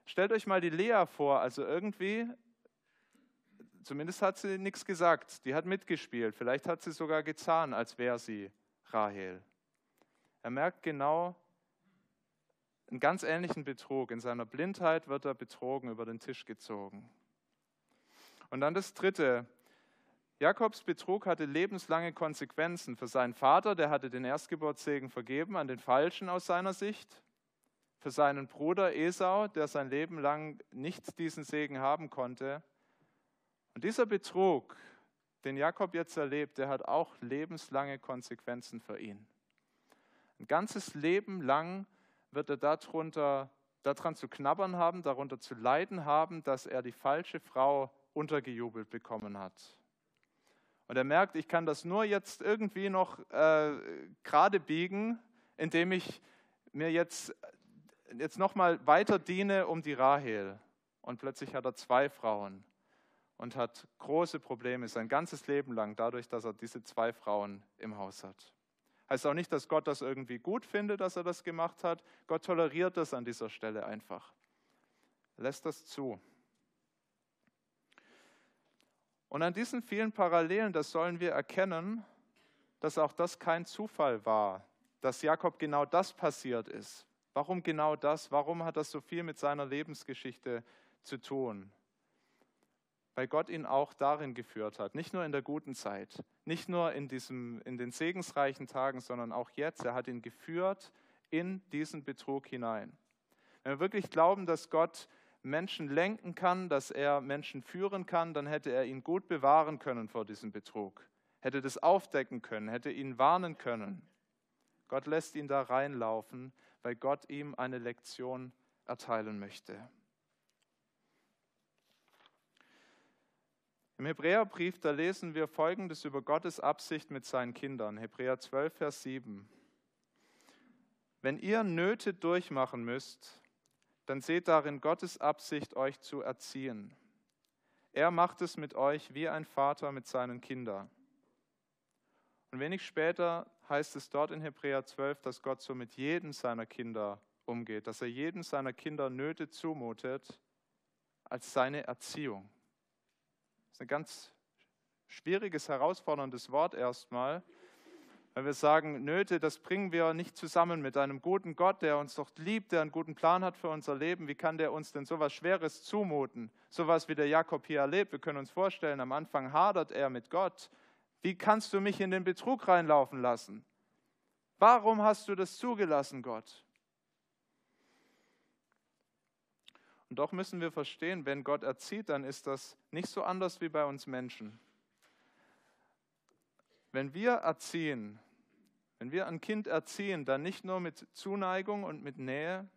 [0.06, 2.28] Stellt euch mal die Lea vor, also irgendwie,
[3.84, 8.18] zumindest hat sie nichts gesagt, die hat mitgespielt, vielleicht hat sie sogar gezahnt, als wäre
[8.18, 8.50] sie
[8.90, 9.42] Rahel.
[10.44, 11.34] Er merkt genau
[12.90, 14.10] einen ganz ähnlichen Betrug.
[14.10, 17.08] In seiner Blindheit wird er betrogen, über den Tisch gezogen.
[18.50, 19.46] Und dann das Dritte.
[20.40, 25.78] Jakobs Betrug hatte lebenslange Konsequenzen für seinen Vater, der hatte den Erstgeburtssegen vergeben an den
[25.78, 27.22] Falschen aus seiner Sicht
[27.96, 32.62] für seinen Bruder Esau, der sein Leben lang nicht diesen Segen haben konnte.
[33.72, 34.76] Und dieser Betrug,
[35.44, 39.26] den Jakob jetzt erlebt, der hat auch lebenslange Konsequenzen für ihn.
[40.38, 41.86] Ein ganzes Leben lang
[42.30, 43.50] wird er darunter,
[43.82, 49.38] daran zu knabbern haben, darunter zu leiden haben, dass er die falsche Frau untergejubelt bekommen
[49.38, 49.76] hat.
[50.86, 53.72] Und er merkt, ich kann das nur jetzt irgendwie noch äh,
[54.22, 55.18] gerade biegen,
[55.56, 56.20] indem ich
[56.72, 57.34] mir jetzt
[58.18, 60.58] jetzt nochmal weiter diene um die Rahel.
[61.00, 62.64] Und plötzlich hat er zwei Frauen
[63.36, 67.96] und hat große Probleme sein ganzes Leben lang dadurch, dass er diese zwei Frauen im
[67.96, 68.53] Haus hat.
[69.14, 72.02] Heißt auch nicht, dass Gott das irgendwie gut findet, dass er das gemacht hat.
[72.26, 74.34] Gott toleriert das an dieser Stelle einfach.
[75.36, 76.20] Lässt das zu.
[79.28, 82.04] Und an diesen vielen Parallelen, das sollen wir erkennen,
[82.80, 84.66] dass auch das kein Zufall war,
[85.00, 87.06] dass Jakob genau das passiert ist.
[87.34, 88.32] Warum genau das?
[88.32, 90.64] Warum hat das so viel mit seiner Lebensgeschichte
[91.04, 91.70] zu tun?
[93.14, 96.92] Weil Gott ihn auch darin geführt hat, nicht nur in der guten Zeit, nicht nur
[96.92, 99.84] in, diesem, in den segensreichen Tagen, sondern auch jetzt.
[99.84, 100.92] Er hat ihn geführt
[101.30, 102.96] in diesen Betrug hinein.
[103.62, 105.08] Wenn wir wirklich glauben, dass Gott
[105.42, 110.08] Menschen lenken kann, dass er Menschen führen kann, dann hätte er ihn gut bewahren können
[110.08, 111.06] vor diesem Betrug,
[111.40, 114.02] hätte das aufdecken können, hätte ihn warnen können.
[114.88, 118.52] Gott lässt ihn da reinlaufen, weil Gott ihm eine Lektion
[118.86, 119.88] erteilen möchte.
[123.96, 127.96] Im Hebräerbrief, da lesen wir Folgendes über Gottes Absicht mit seinen Kindern.
[127.96, 129.48] Hebräer 12, Vers 7.
[131.22, 133.40] Wenn ihr Nöte durchmachen müsst,
[134.06, 136.92] dann seht darin Gottes Absicht, euch zu erziehen.
[137.92, 140.90] Er macht es mit euch wie ein Vater mit seinen Kindern.
[142.50, 146.66] Und wenig später heißt es dort in Hebräer 12, dass Gott so mit jedem seiner
[146.66, 150.40] Kinder umgeht, dass er jedem seiner Kinder Nöte zumutet
[151.22, 152.50] als seine Erziehung.
[153.74, 154.32] Das ist ein ganz
[155.08, 157.42] schwieriges, herausforderndes Wort erstmal,
[158.32, 162.14] weil wir sagen, Nöte, das bringen wir nicht zusammen mit einem guten Gott, der uns
[162.14, 164.28] doch liebt, der einen guten Plan hat für unser Leben.
[164.28, 166.52] Wie kann der uns denn so etwas Schweres zumuten?
[166.70, 168.12] So etwas wie der Jakob hier erlebt.
[168.12, 170.70] Wir können uns vorstellen, am Anfang hadert er mit Gott.
[171.22, 173.64] Wie kannst du mich in den Betrug reinlaufen lassen?
[174.58, 176.63] Warum hast du das zugelassen, Gott?
[180.14, 183.68] Und doch müssen wir verstehen, wenn Gott erzieht, dann ist das nicht so anders wie
[183.68, 184.60] bei uns Menschen.
[186.92, 188.20] Wenn wir erziehen,
[189.00, 192.68] wenn wir ein Kind erziehen, dann nicht nur mit Zuneigung und mit Nähe,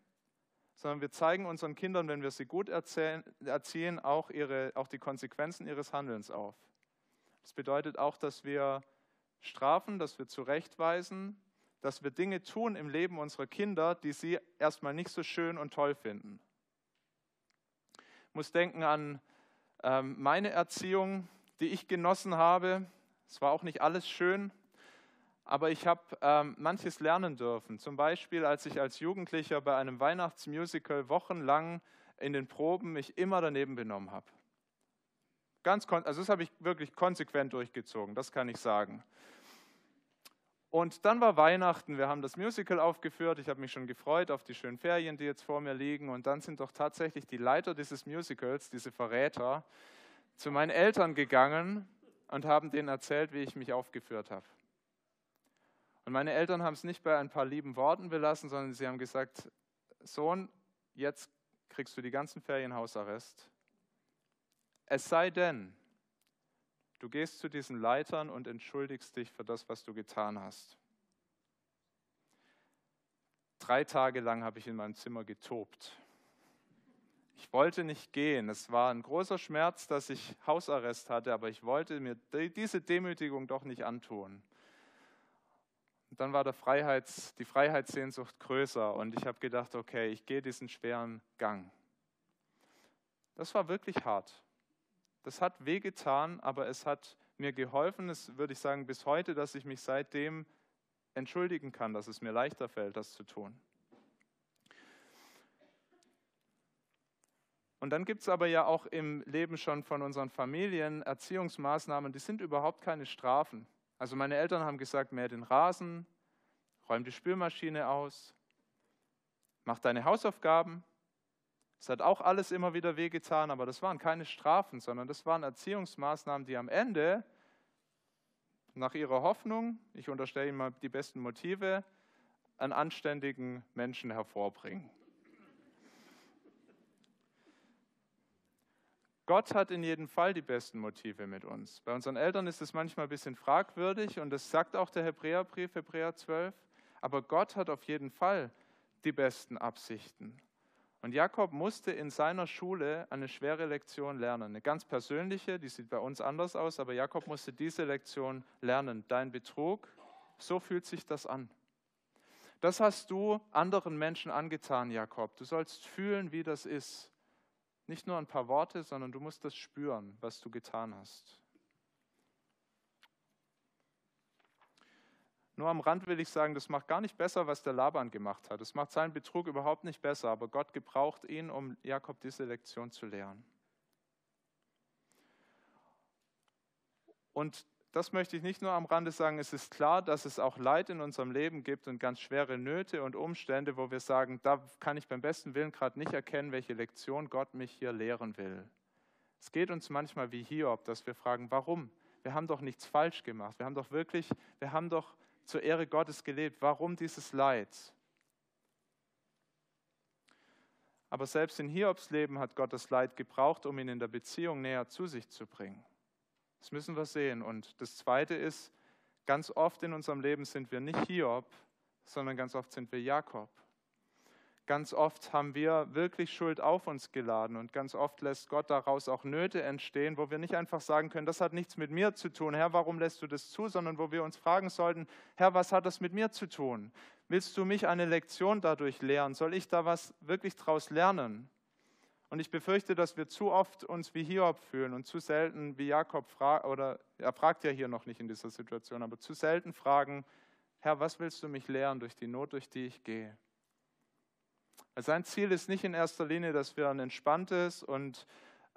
[0.73, 5.67] sondern wir zeigen unseren Kindern, wenn wir sie gut erziehen, auch, ihre, auch die Konsequenzen
[5.67, 6.55] ihres Handelns auf.
[7.43, 8.81] Das bedeutet auch, dass wir
[9.41, 11.39] strafen, dass wir zurechtweisen,
[11.81, 15.71] dass wir Dinge tun im Leben unserer Kinder, die sie erstmal nicht so schön und
[15.71, 16.39] toll finden.
[18.37, 19.19] Muss denken an
[19.81, 21.27] ähm, meine Erziehung,
[21.59, 22.85] die ich genossen habe.
[23.27, 24.51] Es war auch nicht alles schön,
[25.43, 27.79] aber ich habe ähm, manches lernen dürfen.
[27.79, 31.81] Zum Beispiel, als ich als Jugendlicher bei einem Weihnachtsmusical wochenlang
[32.19, 34.27] in den Proben mich immer daneben benommen habe.
[35.63, 39.03] Ganz, also das habe ich wirklich konsequent durchgezogen, das kann ich sagen.
[40.69, 44.43] Und dann war Weihnachten, wir haben das Musical aufgeführt, ich habe mich schon gefreut auf
[44.43, 46.09] die schönen Ferien, die jetzt vor mir liegen.
[46.09, 49.63] Und dann sind doch tatsächlich die Leiter dieses Musicals, diese Verräter,
[50.35, 51.87] zu meinen Eltern gegangen
[52.27, 54.45] und haben denen erzählt, wie ich mich aufgeführt habe.
[56.05, 58.97] Und meine Eltern haben es nicht bei ein paar lieben Worten belassen, sondern sie haben
[58.97, 59.49] gesagt,
[60.03, 60.49] Sohn,
[60.93, 61.29] jetzt
[61.69, 63.49] kriegst du die ganzen Ferien Hausarrest.
[64.85, 65.75] Es sei denn,
[66.99, 70.77] du gehst zu diesen Leitern und entschuldigst dich für das, was du getan hast.
[73.59, 75.97] Drei Tage lang habe ich in meinem Zimmer getobt.
[77.37, 78.49] Ich wollte nicht gehen.
[78.49, 83.47] Es war ein großer Schmerz, dass ich Hausarrest hatte, aber ich wollte mir diese Demütigung
[83.47, 84.41] doch nicht antun.
[86.09, 90.69] Und dann war Freiheits, die Freiheitssehnsucht größer und ich habe gedacht, okay, ich gehe diesen
[90.69, 91.69] schweren Gang.
[93.35, 94.43] Das war wirklich hart.
[95.27, 99.55] Das hat wehgetan, aber es hat mir geholfen, es würde ich sagen bis heute, dass
[99.55, 100.45] ich mich seitdem
[101.15, 103.59] entschuldigen kann, dass es mir leichter fällt, das zu tun.
[107.81, 112.19] Und dann gibt es aber ja auch im Leben schon von unseren Familien Erziehungsmaßnahmen, die
[112.19, 113.67] sind überhaupt keine Strafen.
[113.97, 116.07] Also meine Eltern haben gesagt, mäh den Rasen,
[116.87, 118.33] räum die Spülmaschine aus,
[119.65, 120.85] mach deine Hausaufgaben.
[121.79, 125.43] Es hat auch alles immer wieder wehgetan, aber das waren keine Strafen, sondern das waren
[125.43, 127.23] Erziehungsmaßnahmen, die am Ende
[128.73, 131.83] nach ihrer Hoffnung, ich unterstelle Ihnen mal die besten Motive,
[132.57, 134.89] einen anständigen Menschen hervorbringen.
[139.27, 141.81] Gott hat in jedem Fall die besten Motive mit uns.
[141.81, 145.75] Bei unseren Eltern ist es manchmal ein bisschen fragwürdig und das sagt auch der Hebräerbrief,
[145.75, 146.55] Hebräer 12.
[147.01, 148.51] Aber Gott hat auf jeden Fall
[149.03, 150.39] die besten Absichten.
[151.01, 155.89] Und Jakob musste in seiner Schule eine schwere Lektion lernen, eine ganz persönliche, die sieht
[155.89, 159.05] bei uns anders aus, aber Jakob musste diese Lektion lernen.
[159.07, 159.87] Dein Betrug,
[160.37, 161.49] so fühlt sich das an.
[162.61, 165.35] Das hast du anderen Menschen angetan, Jakob.
[165.37, 167.11] Du sollst fühlen, wie das ist.
[167.85, 171.39] Nicht nur ein paar Worte, sondern du musst das spüren, was du getan hast.
[175.57, 178.49] Nur am Rand will ich sagen, das macht gar nicht besser, was der Laban gemacht
[178.51, 178.61] hat.
[178.61, 182.91] Das macht seinen Betrug überhaupt nicht besser, aber Gott gebraucht ihn, um Jakob diese Lektion
[182.91, 183.43] zu lehren.
[187.33, 190.59] Und das möchte ich nicht nur am Rande sagen, es ist klar, dass es auch
[190.59, 194.61] Leid in unserem Leben gibt und ganz schwere Nöte und Umstände, wo wir sagen, da
[194.79, 198.69] kann ich beim besten Willen gerade nicht erkennen, welche Lektion Gott mich hier lehren will.
[199.39, 201.89] Es geht uns manchmal wie Hiob, dass wir fragen, warum?
[202.21, 203.57] Wir haben doch nichts falsch gemacht.
[203.57, 204.29] Wir haben doch wirklich,
[204.59, 205.15] wir haben doch
[205.47, 206.61] zur Ehre Gottes gelebt.
[206.61, 207.69] Warum dieses Leid?
[211.09, 214.61] Aber selbst in Hiobs Leben hat Gott das Leid gebraucht, um ihn in der Beziehung
[214.61, 215.83] näher zu sich zu bringen.
[216.59, 217.41] Das müssen wir sehen.
[217.41, 218.73] Und das Zweite ist,
[219.25, 221.45] ganz oft in unserem Leben sind wir nicht Hiob,
[222.03, 223.49] sondern ganz oft sind wir Jakob.
[224.67, 229.07] Ganz oft haben wir wirklich Schuld auf uns geladen und ganz oft lässt Gott daraus
[229.07, 232.27] auch Nöte entstehen, wo wir nicht einfach sagen können, das hat nichts mit mir zu
[232.27, 235.71] tun, Herr, warum lässt du das zu, sondern wo wir uns fragen sollten, Herr, was
[235.71, 236.91] hat das mit mir zu tun?
[237.29, 239.35] Willst du mich eine Lektion dadurch lehren?
[239.35, 241.49] Soll ich da was wirklich draus lernen?
[242.29, 245.87] Und ich befürchte, dass wir zu oft uns wie Hiob fühlen und zu selten wie
[245.87, 249.71] Jakob fragt, oder er fragt ja hier noch nicht in dieser Situation, aber zu selten
[249.71, 250.25] fragen,
[250.81, 253.37] Herr, was willst du mich lehren durch die Not, durch die ich gehe?
[254.99, 258.25] Sein Ziel ist nicht in erster Linie, dass wir ein entspanntes und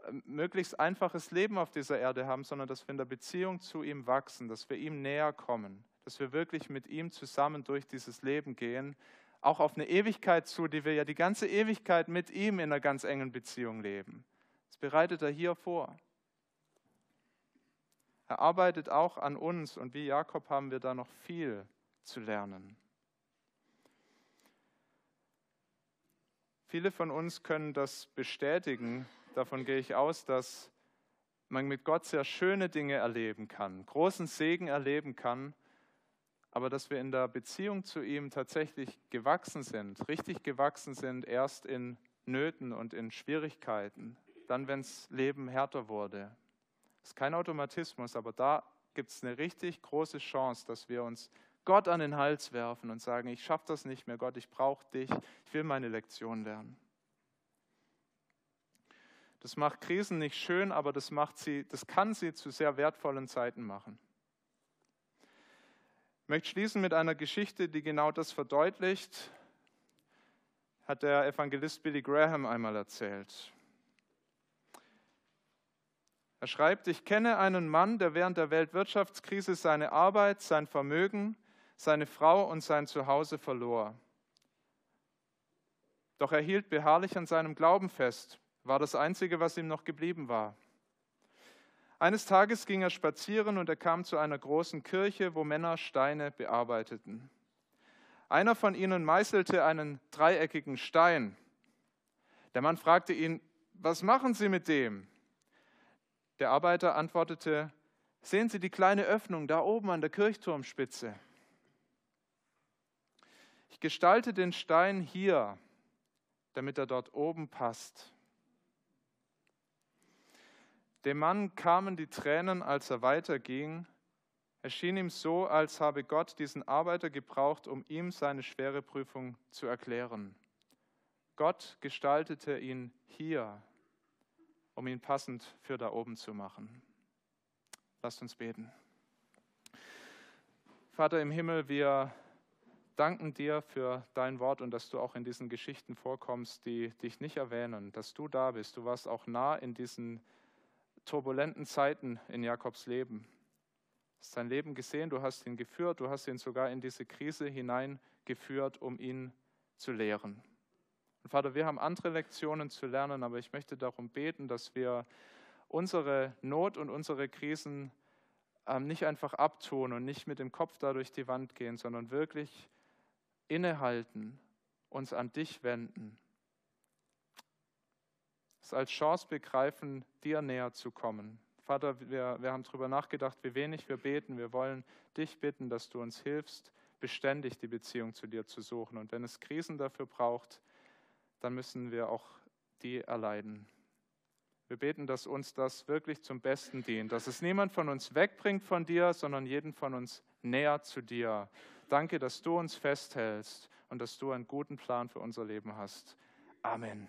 [0.06, 3.82] ähm, möglichst einfaches Leben auf dieser Erde haben, sondern dass wir in der Beziehung zu
[3.82, 8.20] ihm wachsen, dass wir ihm näher kommen, dass wir wirklich mit ihm zusammen durch dieses
[8.20, 8.96] Leben gehen,
[9.40, 12.80] auch auf eine Ewigkeit zu, die wir ja die ganze Ewigkeit mit ihm in einer
[12.80, 14.24] ganz engen Beziehung leben.
[14.68, 15.96] Das bereitet er hier vor.
[18.28, 21.66] Er arbeitet auch an uns und wie Jakob haben wir da noch viel
[22.04, 22.76] zu lernen.
[26.70, 29.04] Viele von uns können das bestätigen.
[29.34, 30.70] Davon gehe ich aus, dass
[31.48, 35.52] man mit Gott sehr schöne Dinge erleben kann, großen Segen erleben kann,
[36.52, 41.66] aber dass wir in der Beziehung zu ihm tatsächlich gewachsen sind, richtig gewachsen sind, erst
[41.66, 44.16] in Nöten und in Schwierigkeiten,
[44.46, 46.30] dann, wenn das Leben härter wurde.
[47.00, 48.62] Das ist kein Automatismus, aber da
[48.94, 51.32] gibt es eine richtig große Chance, dass wir uns
[51.64, 54.84] Gott an den Hals werfen und sagen, ich schaffe das nicht mehr, Gott, ich brauche
[54.92, 55.10] dich,
[55.46, 56.76] ich will meine Lektion lernen.
[59.40, 63.26] Das macht Krisen nicht schön, aber das, macht sie, das kann sie zu sehr wertvollen
[63.26, 63.98] Zeiten machen.
[66.22, 69.30] Ich möchte schließen mit einer Geschichte, die genau das verdeutlicht,
[70.86, 73.52] hat der Evangelist Billy Graham einmal erzählt.
[76.40, 81.36] Er schreibt, ich kenne einen Mann, der während der Weltwirtschaftskrise seine Arbeit, sein Vermögen,
[81.80, 83.94] seine Frau und sein Zuhause verlor.
[86.18, 90.28] Doch er hielt beharrlich an seinem Glauben fest, war das Einzige, was ihm noch geblieben
[90.28, 90.54] war.
[91.98, 96.30] Eines Tages ging er spazieren und er kam zu einer großen Kirche, wo Männer Steine
[96.30, 97.30] bearbeiteten.
[98.28, 101.34] Einer von ihnen meißelte einen dreieckigen Stein.
[102.52, 103.40] Der Mann fragte ihn,
[103.72, 105.06] was machen Sie mit dem?
[106.40, 107.72] Der Arbeiter antwortete,
[108.20, 111.14] sehen Sie die kleine Öffnung da oben an der Kirchturmspitze.
[113.70, 115.58] Ich gestalte den Stein hier,
[116.52, 118.12] damit er dort oben passt.
[121.04, 123.86] Dem Mann kamen die Tränen, als er weiterging.
[124.60, 129.36] Es schien ihm so, als habe Gott diesen Arbeiter gebraucht, um ihm seine schwere Prüfung
[129.50, 130.34] zu erklären.
[131.36, 133.62] Gott gestaltete ihn hier,
[134.74, 136.82] um ihn passend für da oben zu machen.
[138.02, 138.70] Lasst uns beten.
[140.92, 142.12] Vater im Himmel, wir
[143.00, 147.18] danken dir für dein Wort und dass du auch in diesen Geschichten vorkommst, die dich
[147.18, 148.76] nicht erwähnen, dass du da bist.
[148.76, 150.20] Du warst auch nah in diesen
[151.06, 153.20] turbulenten Zeiten in Jakobs Leben.
[153.22, 157.06] Du hast sein Leben gesehen, du hast ihn geführt, du hast ihn sogar in diese
[157.06, 159.32] Krise hineingeführt, um ihn
[159.78, 160.42] zu lehren.
[161.22, 165.06] Und Vater, wir haben andere Lektionen zu lernen, aber ich möchte darum beten, dass wir
[165.68, 167.92] unsere Not und unsere Krisen
[168.66, 172.10] ähm, nicht einfach abtun und nicht mit dem Kopf da durch die Wand gehen, sondern
[172.10, 172.68] wirklich
[173.50, 174.38] innehalten,
[174.88, 176.16] uns an dich wenden.
[178.62, 181.38] Es als Chance begreifen, dir näher zu kommen.
[181.64, 184.38] Vater, wir, wir haben darüber nachgedacht, wie wenig wir beten.
[184.38, 184.84] Wir wollen
[185.16, 188.98] dich bitten, dass du uns hilfst, beständig die Beziehung zu dir zu suchen.
[188.98, 190.60] Und wenn es Krisen dafür braucht,
[191.40, 192.26] dann müssen wir auch
[192.82, 193.66] die erleiden.
[194.68, 198.62] Wir beten, dass uns das wirklich zum Besten dient, dass es niemand von uns wegbringt
[198.62, 201.48] von dir, sondern jeden von uns näher zu dir.
[201.90, 206.16] Danke, dass du uns festhältst und dass du einen guten Plan für unser Leben hast.
[206.62, 207.08] Amen.